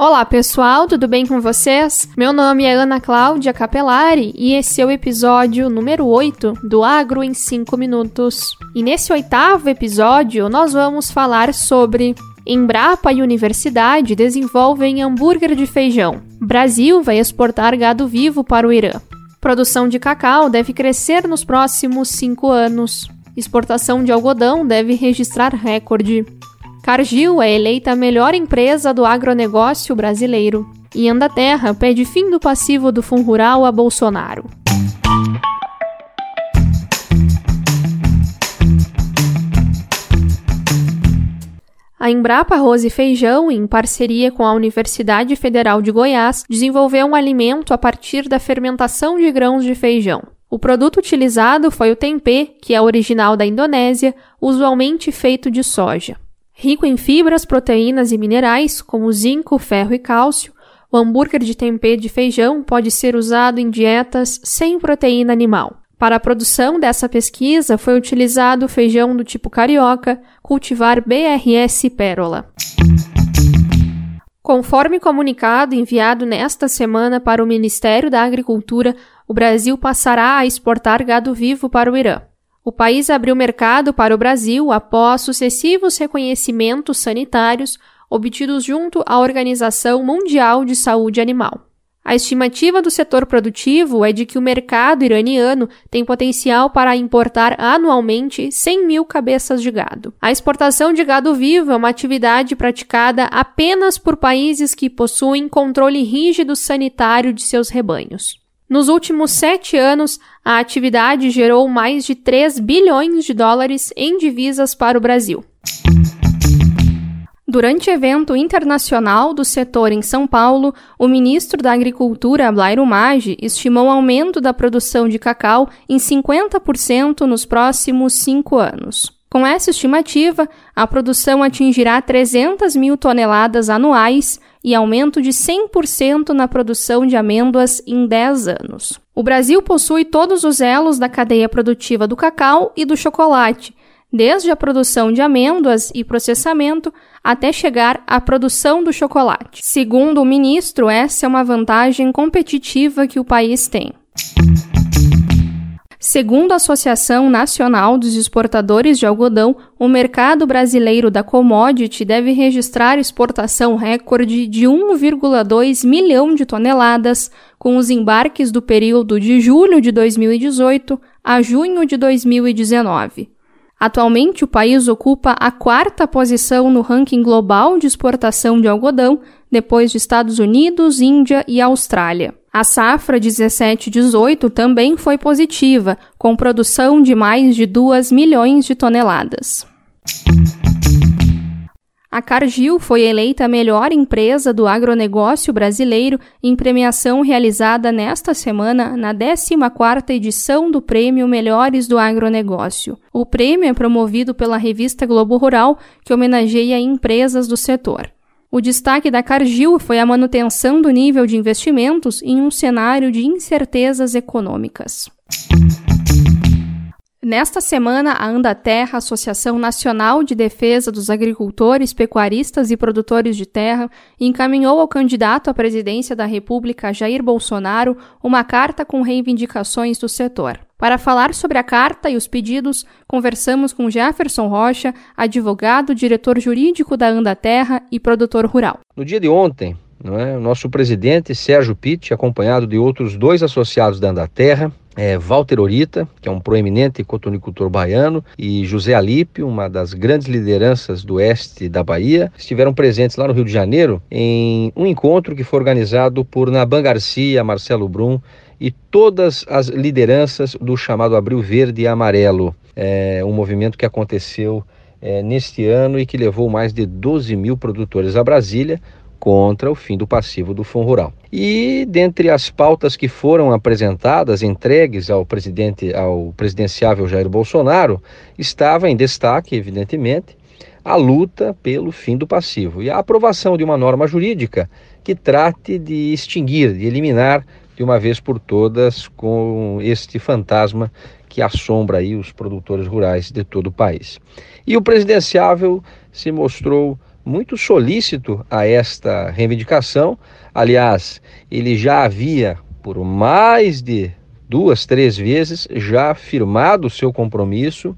Olá 0.00 0.24
pessoal, 0.24 0.86
tudo 0.86 1.06
bem 1.06 1.26
com 1.26 1.42
vocês? 1.42 2.08
Meu 2.16 2.32
nome 2.32 2.64
é 2.64 2.72
Ana 2.72 2.98
Cláudia 2.98 3.52
Capelari 3.52 4.32
e 4.34 4.54
esse 4.54 4.80
é 4.80 4.86
o 4.86 4.90
episódio 4.90 5.68
número 5.68 6.06
8 6.06 6.54
do 6.62 6.82
Agro 6.82 7.22
em 7.22 7.34
5 7.34 7.76
Minutos. 7.76 8.56
E 8.74 8.82
nesse 8.82 9.12
oitavo 9.12 9.68
episódio 9.68 10.48
nós 10.48 10.72
vamos 10.72 11.10
falar 11.10 11.52
sobre 11.52 12.14
Embrapa 12.46 13.12
e 13.12 13.20
Universidade 13.20 14.16
desenvolvem 14.16 15.02
hambúrguer 15.02 15.54
de 15.54 15.66
feijão. 15.66 16.22
Brasil 16.40 17.02
vai 17.02 17.18
exportar 17.18 17.76
gado 17.76 18.08
vivo 18.08 18.42
para 18.42 18.66
o 18.66 18.72
Irã. 18.72 18.92
Produção 19.38 19.86
de 19.86 19.98
cacau 19.98 20.48
deve 20.48 20.72
crescer 20.72 21.28
nos 21.28 21.44
próximos 21.44 22.08
cinco 22.08 22.50
anos. 22.50 23.06
Exportação 23.40 24.04
de 24.04 24.12
algodão 24.12 24.66
deve 24.66 24.94
registrar 24.94 25.54
recorde. 25.54 26.26
Cargill 26.82 27.40
é 27.40 27.50
eleita 27.50 27.92
a 27.92 27.96
melhor 27.96 28.34
empresa 28.34 28.92
do 28.92 29.02
agronegócio 29.02 29.96
brasileiro. 29.96 30.70
E 30.94 31.08
Andaterra 31.08 31.72
pede 31.72 32.04
fim 32.04 32.28
do 32.28 32.38
passivo 32.38 32.92
do 32.92 33.02
Fundo 33.02 33.22
Rural 33.22 33.64
a 33.64 33.72
Bolsonaro. 33.72 34.44
A 41.98 42.10
Embrapa 42.10 42.56
Arroz 42.56 42.84
e 42.84 42.90
Feijão, 42.90 43.50
em 43.50 43.66
parceria 43.66 44.30
com 44.30 44.44
a 44.44 44.52
Universidade 44.52 45.34
Federal 45.34 45.80
de 45.80 45.90
Goiás, 45.90 46.44
desenvolveu 46.46 47.06
um 47.06 47.14
alimento 47.14 47.72
a 47.72 47.78
partir 47.78 48.28
da 48.28 48.38
fermentação 48.38 49.18
de 49.18 49.32
grãos 49.32 49.64
de 49.64 49.74
feijão. 49.74 50.24
O 50.50 50.58
produto 50.58 50.96
utilizado 50.96 51.70
foi 51.70 51.92
o 51.92 51.96
tempê, 51.96 52.44
que 52.60 52.74
é 52.74 52.82
original 52.82 53.36
da 53.36 53.46
Indonésia, 53.46 54.12
usualmente 54.40 55.12
feito 55.12 55.48
de 55.48 55.62
soja. 55.62 56.16
Rico 56.52 56.84
em 56.84 56.96
fibras, 56.96 57.44
proteínas 57.44 58.10
e 58.10 58.18
minerais, 58.18 58.82
como 58.82 59.12
zinco, 59.12 59.56
ferro 59.58 59.94
e 59.94 59.98
cálcio, 59.98 60.52
o 60.90 60.96
hambúrguer 60.96 61.40
de 61.40 61.54
tempê 61.54 61.96
de 61.96 62.08
feijão 62.08 62.64
pode 62.64 62.90
ser 62.90 63.14
usado 63.14 63.60
em 63.60 63.70
dietas 63.70 64.40
sem 64.42 64.80
proteína 64.80 65.32
animal. 65.32 65.76
Para 65.96 66.16
a 66.16 66.20
produção 66.20 66.80
dessa 66.80 67.08
pesquisa, 67.08 67.78
foi 67.78 67.96
utilizado 67.96 68.68
feijão 68.68 69.16
do 69.16 69.22
tipo 69.22 69.48
carioca, 69.48 70.20
cultivar 70.42 71.00
BRS 71.00 71.88
Pérola. 71.96 72.50
Conforme 74.42 74.98
comunicado 74.98 75.76
enviado 75.76 76.26
nesta 76.26 76.66
semana 76.66 77.20
para 77.20 77.44
o 77.44 77.46
Ministério 77.46 78.10
da 78.10 78.24
Agricultura, 78.24 78.96
o 79.30 79.32
Brasil 79.32 79.78
passará 79.78 80.38
a 80.38 80.44
exportar 80.44 81.04
gado 81.04 81.32
vivo 81.32 81.70
para 81.70 81.88
o 81.88 81.96
Irã. 81.96 82.20
O 82.64 82.72
país 82.72 83.08
abriu 83.08 83.36
mercado 83.36 83.94
para 83.94 84.12
o 84.12 84.18
Brasil 84.18 84.72
após 84.72 85.20
sucessivos 85.20 85.96
reconhecimentos 85.98 86.98
sanitários 86.98 87.78
obtidos 88.10 88.64
junto 88.64 89.04
à 89.06 89.20
Organização 89.20 90.02
Mundial 90.02 90.64
de 90.64 90.74
Saúde 90.74 91.20
Animal. 91.20 91.64
A 92.04 92.12
estimativa 92.16 92.82
do 92.82 92.90
setor 92.90 93.24
produtivo 93.24 94.04
é 94.04 94.10
de 94.12 94.26
que 94.26 94.36
o 94.36 94.42
mercado 94.42 95.04
iraniano 95.04 95.68
tem 95.88 96.04
potencial 96.04 96.68
para 96.68 96.96
importar 96.96 97.54
anualmente 97.56 98.50
100 98.50 98.84
mil 98.84 99.04
cabeças 99.04 99.62
de 99.62 99.70
gado. 99.70 100.12
A 100.20 100.32
exportação 100.32 100.92
de 100.92 101.04
gado 101.04 101.36
vivo 101.36 101.70
é 101.70 101.76
uma 101.76 101.90
atividade 101.90 102.56
praticada 102.56 103.26
apenas 103.26 103.96
por 103.96 104.16
países 104.16 104.74
que 104.74 104.90
possuem 104.90 105.48
controle 105.48 106.02
rígido 106.02 106.56
sanitário 106.56 107.32
de 107.32 107.42
seus 107.42 107.68
rebanhos. 107.68 108.39
Nos 108.70 108.86
últimos 108.86 109.32
sete 109.32 109.76
anos, 109.76 110.20
a 110.44 110.60
atividade 110.60 111.28
gerou 111.30 111.66
mais 111.66 112.04
de 112.04 112.14
3 112.14 112.60
bilhões 112.60 113.24
de 113.24 113.34
dólares 113.34 113.92
em 113.96 114.16
divisas 114.16 114.76
para 114.76 114.96
o 114.96 115.00
Brasil. 115.00 115.44
Durante 117.48 117.90
evento 117.90 118.36
internacional 118.36 119.34
do 119.34 119.44
setor 119.44 119.90
em 119.90 120.02
São 120.02 120.24
Paulo, 120.24 120.72
o 120.96 121.08
ministro 121.08 121.60
da 121.60 121.72
Agricultura, 121.72 122.52
Blairo 122.52 122.86
Maggi, 122.86 123.36
estimou 123.42 123.90
aumento 123.90 124.40
da 124.40 124.54
produção 124.54 125.08
de 125.08 125.18
cacau 125.18 125.68
em 125.88 125.96
50% 125.96 127.22
nos 127.22 127.44
próximos 127.44 128.12
cinco 128.12 128.56
anos. 128.56 129.10
Com 129.28 129.44
essa 129.44 129.70
estimativa, 129.70 130.48
a 130.76 130.86
produção 130.86 131.42
atingirá 131.42 132.00
300 132.00 132.76
mil 132.76 132.96
toneladas 132.96 133.68
anuais 133.68 134.40
e 134.62 134.74
aumento 134.74 135.22
de 135.22 135.30
100% 135.30 136.30
na 136.30 136.46
produção 136.46 137.06
de 137.06 137.16
amêndoas 137.16 137.82
em 137.86 138.06
10 138.06 138.48
anos. 138.48 139.00
O 139.14 139.22
Brasil 139.22 139.62
possui 139.62 140.04
todos 140.04 140.44
os 140.44 140.60
elos 140.60 140.98
da 140.98 141.08
cadeia 141.08 141.48
produtiva 141.48 142.06
do 142.06 142.16
cacau 142.16 142.72
e 142.76 142.84
do 142.84 142.96
chocolate, 142.96 143.74
desde 144.12 144.50
a 144.50 144.56
produção 144.56 145.12
de 145.12 145.22
amêndoas 145.22 145.90
e 145.94 146.04
processamento 146.04 146.92
até 147.22 147.52
chegar 147.52 148.02
à 148.06 148.20
produção 148.20 148.82
do 148.82 148.92
chocolate. 148.92 149.64
Segundo 149.64 150.20
o 150.20 150.24
ministro, 150.24 150.88
essa 150.88 151.26
é 151.26 151.28
uma 151.28 151.44
vantagem 151.44 152.10
competitiva 152.10 153.06
que 153.06 153.20
o 153.20 153.24
país 153.24 153.68
tem. 153.68 153.92
Segundo 156.12 156.50
a 156.50 156.56
Associação 156.56 157.30
Nacional 157.30 157.96
dos 157.96 158.16
Exportadores 158.16 158.98
de 158.98 159.06
Algodão, 159.06 159.54
o 159.78 159.86
mercado 159.86 160.44
brasileiro 160.44 161.08
da 161.08 161.22
commodity 161.22 162.04
deve 162.04 162.32
registrar 162.32 162.98
exportação 162.98 163.76
recorde 163.76 164.48
de 164.48 164.66
1,2 164.66 165.86
milhão 165.86 166.34
de 166.34 166.44
toneladas, 166.44 167.30
com 167.60 167.76
os 167.76 167.90
embarques 167.90 168.50
do 168.50 168.60
período 168.60 169.20
de 169.20 169.40
julho 169.40 169.80
de 169.80 169.92
2018 169.92 171.00
a 171.22 171.40
junho 171.42 171.86
de 171.86 171.96
2019. 171.96 173.30
Atualmente, 173.78 174.42
o 174.42 174.48
país 174.48 174.88
ocupa 174.88 175.36
a 175.38 175.52
quarta 175.52 176.08
posição 176.08 176.72
no 176.72 176.80
ranking 176.80 177.22
global 177.22 177.78
de 177.78 177.86
exportação 177.86 178.60
de 178.60 178.66
algodão, 178.66 179.20
depois 179.48 179.92
de 179.92 179.98
Estados 179.98 180.40
Unidos, 180.40 181.00
Índia 181.00 181.44
e 181.46 181.60
Austrália. 181.60 182.34
A 182.52 182.64
safra 182.64 183.20
17-18 183.20 184.50
também 184.50 184.96
foi 184.96 185.16
positiva, 185.16 185.96
com 186.18 186.34
produção 186.34 187.00
de 187.00 187.14
mais 187.14 187.54
de 187.54 187.64
2 187.64 188.10
milhões 188.10 188.64
de 188.64 188.74
toneladas. 188.74 189.64
A 192.10 192.20
Cargill 192.20 192.80
foi 192.80 193.02
eleita 193.02 193.44
a 193.44 193.48
melhor 193.48 193.92
empresa 193.92 194.52
do 194.52 194.66
agronegócio 194.66 195.52
brasileiro 195.52 196.18
em 196.42 196.56
premiação 196.56 197.22
realizada 197.22 197.92
nesta 197.92 198.34
semana 198.34 198.96
na 198.96 199.14
14ª 199.14 200.10
edição 200.10 200.72
do 200.72 200.82
Prêmio 200.82 201.28
Melhores 201.28 201.86
do 201.86 201.96
Agronegócio. 201.98 202.98
O 203.12 203.24
prêmio 203.24 203.68
é 203.68 203.72
promovido 203.72 204.34
pela 204.34 204.56
revista 204.56 205.06
Globo 205.06 205.36
Rural, 205.36 205.78
que 206.04 206.12
homenageia 206.12 206.80
empresas 206.80 207.46
do 207.46 207.56
setor. 207.56 208.10
O 208.52 208.60
destaque 208.60 209.12
da 209.12 209.22
Cargill 209.22 209.78
foi 209.78 210.00
a 210.00 210.06
manutenção 210.06 210.82
do 210.82 210.90
nível 210.90 211.24
de 211.24 211.36
investimentos 211.36 212.20
em 212.20 212.40
um 212.40 212.50
cenário 212.50 213.12
de 213.12 213.24
incertezas 213.24 214.16
econômicas. 214.16 215.08
Nesta 217.30 217.60
semana, 217.60 218.14
a 218.14 218.26
Andaterra, 218.26 218.98
Associação 218.98 219.56
Nacional 219.56 220.24
de 220.24 220.34
Defesa 220.34 220.90
dos 220.90 221.08
Agricultores, 221.08 221.92
Pecuaristas 221.92 222.72
e 222.72 222.76
Produtores 222.76 223.36
de 223.36 223.46
Terra, 223.46 223.88
encaminhou 224.18 224.80
ao 224.80 224.88
candidato 224.88 225.48
à 225.48 225.54
presidência 225.54 226.16
da 226.16 226.24
República, 226.24 226.92
Jair 226.92 227.22
Bolsonaro, 227.22 227.96
uma 228.20 228.42
carta 228.42 228.84
com 228.84 229.00
reivindicações 229.02 229.96
do 229.96 230.08
setor. 230.08 230.58
Para 230.76 230.98
falar 230.98 231.32
sobre 231.32 231.56
a 231.56 231.62
carta 231.62 232.10
e 232.10 232.16
os 232.16 232.26
pedidos, 232.26 232.84
conversamos 233.06 233.72
com 233.72 233.88
Jefferson 233.88 234.48
Rocha, 234.48 234.92
advogado, 235.16 235.94
diretor 235.94 236.36
jurídico 236.40 236.96
da 236.96 237.06
Andaterra 237.06 237.80
e 237.92 238.00
produtor 238.00 238.44
rural. 238.44 238.80
No 238.96 239.04
dia 239.04 239.20
de 239.20 239.28
ontem, 239.28 239.76
é, 240.04 240.36
o 240.36 240.40
nosso 240.40 240.70
presidente 240.70 241.34
Sérgio 241.34 241.76
Pitt, 241.76 242.14
acompanhado 242.14 242.66
de 242.66 242.78
outros 242.78 243.16
dois 243.16 243.42
associados 243.42 244.00
da 244.00 244.10
Andaterra, 244.10 244.72
é, 244.96 245.16
Walter 245.18 245.60
Orita, 245.60 246.08
que 246.20 246.28
é 246.28 246.32
um 246.32 246.40
proeminente 246.40 247.04
cotonicultor 247.04 247.68
baiano, 247.68 248.24
e 248.38 248.64
José 248.64 248.94
Alípio, 248.94 249.46
uma 249.46 249.68
das 249.68 249.94
grandes 249.94 250.26
lideranças 250.26 251.04
do 251.04 251.14
oeste 251.14 251.68
da 251.68 251.82
Bahia, 251.82 252.32
estiveram 252.36 252.72
presentes 252.72 253.16
lá 253.16 253.28
no 253.28 253.34
Rio 253.34 253.44
de 253.44 253.52
Janeiro 253.52 254.02
em 254.10 254.72
um 254.74 254.86
encontro 254.86 255.36
que 255.36 255.44
foi 255.44 255.58
organizado 255.58 256.24
por 256.24 256.50
Naban 256.50 256.82
Garcia, 256.82 257.44
Marcelo 257.44 257.88
Brum 257.88 258.18
e 258.60 258.70
todas 258.70 259.44
as 259.48 259.68
lideranças 259.68 260.56
do 260.60 260.76
chamado 260.76 261.14
Abril 261.14 261.40
Verde 261.40 261.82
e 261.82 261.86
Amarelo, 261.86 262.54
é, 262.74 263.22
um 263.24 263.32
movimento 263.32 263.78
que 263.78 263.86
aconteceu 263.86 264.64
é, 265.00 265.22
neste 265.22 265.66
ano 265.66 265.98
e 265.98 266.04
que 266.04 266.16
levou 266.16 266.50
mais 266.50 266.72
de 266.72 266.84
12 266.84 267.34
mil 267.36 267.56
produtores 267.56 268.16
a 268.16 268.24
Brasília 268.24 268.80
contra 269.20 269.70
o 269.70 269.74
fim 269.74 269.98
do 269.98 270.06
passivo 270.06 270.54
do 270.54 270.64
Fundo 270.64 270.86
Rural. 270.86 271.12
E 271.30 271.86
dentre 271.86 272.30
as 272.30 272.50
pautas 272.50 272.96
que 272.96 273.06
foram 273.06 273.52
apresentadas, 273.52 274.42
entregues 274.42 275.10
ao 275.10 275.26
presidente, 275.26 275.94
ao 275.94 276.32
presidenciável 276.36 277.06
Jair 277.06 277.28
Bolsonaro, 277.28 278.02
estava 278.38 278.88
em 278.88 278.96
destaque, 278.96 279.54
evidentemente, 279.54 280.36
a 280.82 280.96
luta 280.96 281.54
pelo 281.62 281.92
fim 281.92 282.16
do 282.16 282.26
passivo 282.26 282.82
e 282.82 282.88
a 282.88 282.98
aprovação 282.98 283.56
de 283.56 283.62
uma 283.62 283.76
norma 283.76 284.06
jurídica 284.06 284.68
que 285.04 285.14
trate 285.14 285.78
de 285.78 286.12
extinguir, 286.12 286.72
de 286.72 286.86
eliminar 286.86 287.44
de 287.76 287.84
uma 287.84 287.98
vez 287.98 288.18
por 288.18 288.38
todas 288.38 289.06
com 289.08 289.78
este 289.82 290.18
fantasma 290.18 290.90
que 291.28 291.40
assombra 291.40 291.98
aí 291.98 292.16
os 292.16 292.32
produtores 292.32 292.86
rurais 292.86 293.30
de 293.30 293.44
todo 293.44 293.68
o 293.68 293.72
país. 293.72 294.18
E 294.66 294.76
o 294.76 294.82
presidenciável 294.82 295.82
se 296.10 296.32
mostrou 296.32 296.98
muito 297.30 297.56
solícito 297.56 298.44
a 298.50 298.66
esta 298.66 299.30
reivindicação. 299.30 300.18
Aliás, 300.52 301.22
ele 301.48 301.76
já 301.76 302.02
havia, 302.02 302.58
por 302.82 302.98
mais 303.04 303.80
de 303.80 304.10
duas, 304.48 304.84
três 304.84 305.16
vezes, 305.16 305.68
já 305.70 306.10
afirmado 306.10 306.88
o 306.88 306.90
seu 306.90 307.12
compromisso 307.12 307.96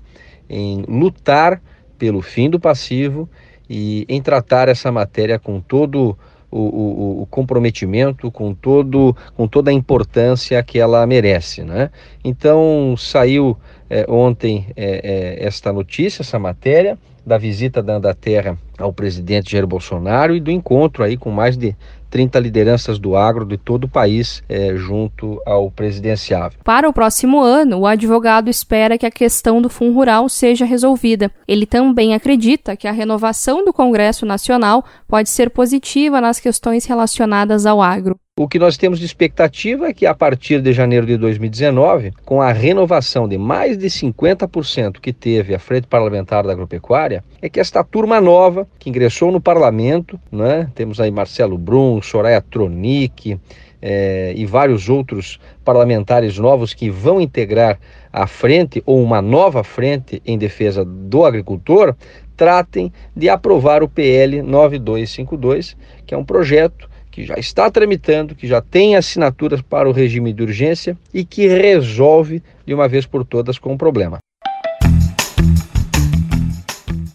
em 0.51 0.85
lutar 0.87 1.63
pelo 1.97 2.21
fim 2.21 2.51
do 2.51 2.61
passivo 2.61 3.27
e 3.71 4.05
em 4.07 4.21
tratar 4.21 4.69
essa 4.69 4.93
matéria 4.93 5.39
com 5.39 5.61
todo 5.63 6.17
o, 6.53 6.59
o, 6.59 7.23
o, 7.23 7.27
comprometimento, 7.27 8.31
com, 8.31 8.55
todo, 8.55 9.17
com 9.35 9.49
toda 9.49 9.71
a 9.71 9.75
importância 9.75 10.63
que 10.63 10.79
ela 10.79 11.05
merece. 11.07 11.63
Né? 11.63 11.91
Então 12.23 12.95
saiu 12.97 13.57
é, 13.89 14.05
ontem 14.09 14.67
é, 14.77 15.39
é, 15.41 15.47
esta 15.47 15.73
notícia, 15.73 16.23
essa 16.23 16.39
matéria, 16.39 16.99
da 17.25 17.39
visita 17.39 17.83
da 17.83 17.95
Andaterra 17.95 18.59
ao 18.77 18.93
presidente 18.93 19.53
Jair 19.53 19.67
Bolsonaro 19.67 20.35
e 20.35 20.41
do 20.41 20.51
encontro 20.51 21.05
aí 21.05 21.17
com 21.17 21.31
mais 21.31 21.57
de 21.57 21.75
30 22.13 22.39
lideranças 22.39 22.99
do 22.99 23.17
agro 23.17 23.47
de 23.47 23.57
todo 23.57 23.85
o 23.85 23.89
país 23.89 24.45
é, 24.47 24.77
junto 24.77 25.41
ao 25.47 25.71
presidenciável. 25.71 26.59
Para 26.63 26.87
o 26.87 26.93
próximo 26.93 27.41
ano, 27.41 27.79
o 27.79 27.87
advogado 27.87 28.51
espera 28.51 28.99
que 28.99 29.07
a 29.07 29.11
questão 29.11 29.63
do 29.63 29.71
Fundo 29.71 29.95
Rural 29.95 30.29
seja 30.29 30.67
resolvida. 30.67 31.31
Ele 31.49 31.65
também 31.65 32.15
acredita 32.15 32.77
que 32.77 32.87
a 32.87 32.93
renovação 32.93 33.65
do 33.65 33.73
Congresso 33.73 34.27
Nacional 34.27 34.85
pode 35.09 35.31
ser 35.31 35.49
positiva 35.49 36.21
nas 36.21 36.39
questões 36.39 36.85
relacionadas 36.85 37.65
ao 37.65 37.81
agro. 37.81 38.22
O 38.41 38.49
que 38.49 38.59
nós 38.59 38.79
temos 38.79 38.99
de 38.99 39.05
expectativa 39.05 39.89
é 39.89 39.93
que 39.93 40.07
a 40.07 40.15
partir 40.15 40.63
de 40.63 40.73
janeiro 40.73 41.05
de 41.05 41.19
2019, 41.19 42.15
com 42.25 42.41
a 42.41 42.51
renovação 42.51 43.29
de 43.29 43.37
mais 43.37 43.77
de 43.77 43.87
50% 43.89 45.01
que 45.03 45.13
teve 45.13 45.55
a 45.55 45.59
Frente 45.59 45.87
Parlamentar 45.87 46.43
da 46.43 46.51
Agropecuária, 46.51 47.23
é 47.43 47.51
que 47.51 47.61
esta 47.61 47.85
turma 47.85 48.23
nova 48.23 48.67
que 48.79 48.89
ingressou 48.89 49.31
no 49.31 49.39
parlamento, 49.39 50.19
né, 50.33 50.67
temos 50.75 50.99
aí 50.99 51.11
Marcelo 51.11 51.59
Brum, 51.59 52.01
Soraya 52.01 52.41
Tronic 52.41 53.39
é, 53.83 54.33
e 54.35 54.47
vários 54.47 54.89
outros 54.89 55.39
parlamentares 55.63 56.39
novos 56.39 56.73
que 56.73 56.89
vão 56.89 57.21
integrar 57.21 57.79
a 58.11 58.27
frente 58.27 58.83
ou 58.87 59.03
uma 59.03 59.21
nova 59.21 59.63
frente 59.63 60.23
em 60.25 60.39
defesa 60.39 60.87
do 60.87 61.27
agricultor, 61.27 61.95
tratem 62.35 62.91
de 63.15 63.29
aprovar 63.29 63.83
o 63.83 63.89
PL 63.91 64.41
9252, 64.41 65.77
que 66.07 66.15
é 66.15 66.17
um 66.17 66.25
projeto 66.25 66.91
que 67.13 67.25
já 67.25 67.35
está 67.37 67.71
tramitando, 67.71 68.35
que 68.35 68.49
já 68.49 68.63
tem 68.63 68.97
assinaturas 68.97 69.61
para 69.61 69.89
o 69.89 69.93
regime 69.93 70.33
de 70.33 70.43
urgência 70.43 70.97
e 71.13 71.25
que 71.25 71.47
resolve 71.47 72.43
de 72.67 72.73
uma 72.73 72.89
vez 72.89 73.05
por 73.05 73.25
todas 73.25 73.59
com 73.59 73.75
o 73.75 73.79
problema. 73.79 74.19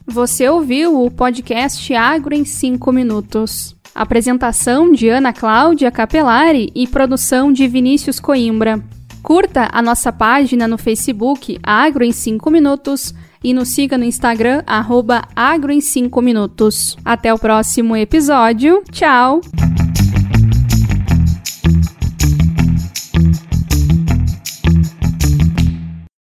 Você 0.05 0.47
ouviu 0.47 1.03
o 1.03 1.11
podcast 1.11 1.94
Agro 1.94 2.33
em 2.33 2.45
5 2.45 2.91
minutos. 2.91 3.75
Apresentação 3.94 4.91
de 4.91 5.09
Ana 5.09 5.33
Cláudia 5.33 5.91
Capelari 5.91 6.71
e 6.75 6.88
produção 6.88 7.51
de 7.51 7.67
Vinícius 7.67 8.19
Coimbra. 8.19 8.81
Curta 9.23 9.67
a 9.71 9.81
nossa 9.81 10.13
página 10.13 10.67
no 10.67 10.77
Facebook 10.77 11.59
Agro 11.63 12.03
em 12.03 12.11
5 12.11 12.49
minutos 12.51 13.13
e 13.44 13.53
nos 13.53 13.69
siga 13.69 13.97
no 13.97 14.05
Instagram 14.05 14.63
arroba 14.65 15.23
Agro 15.35 15.71
em 15.71 15.81
5 15.81 16.21
minutos. 16.21 16.95
Até 17.03 17.33
o 17.33 17.39
próximo 17.39 17.95
episódio. 17.95 18.83
Tchau! 18.91 19.41